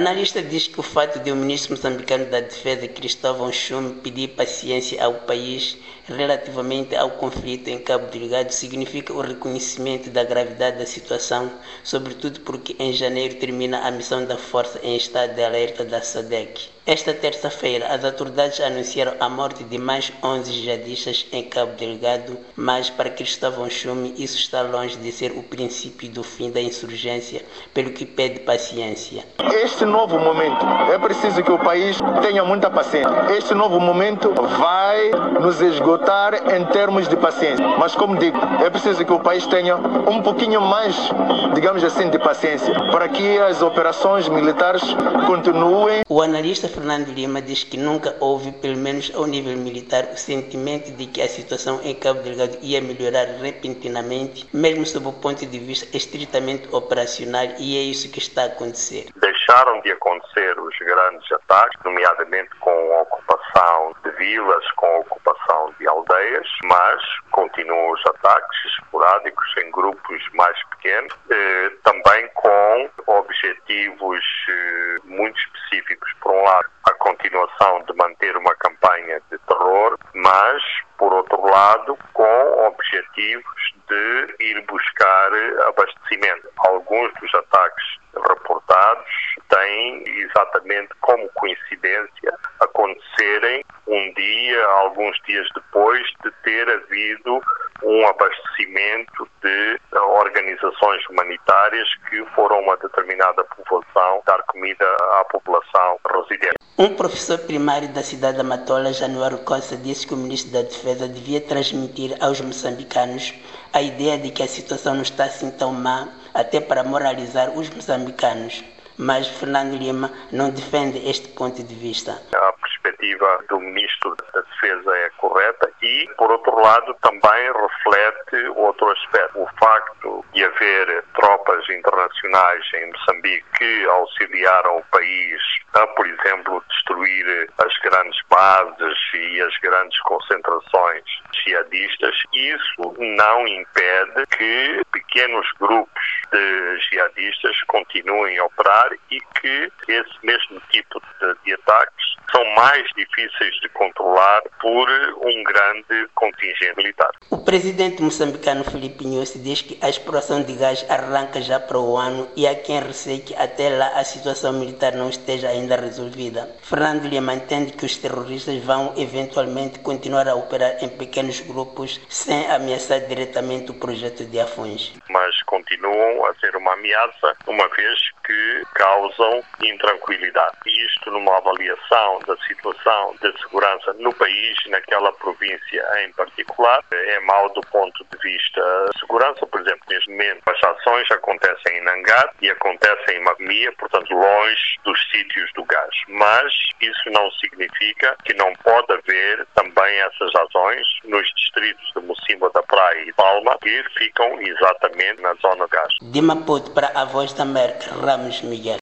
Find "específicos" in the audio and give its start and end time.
75.38-76.10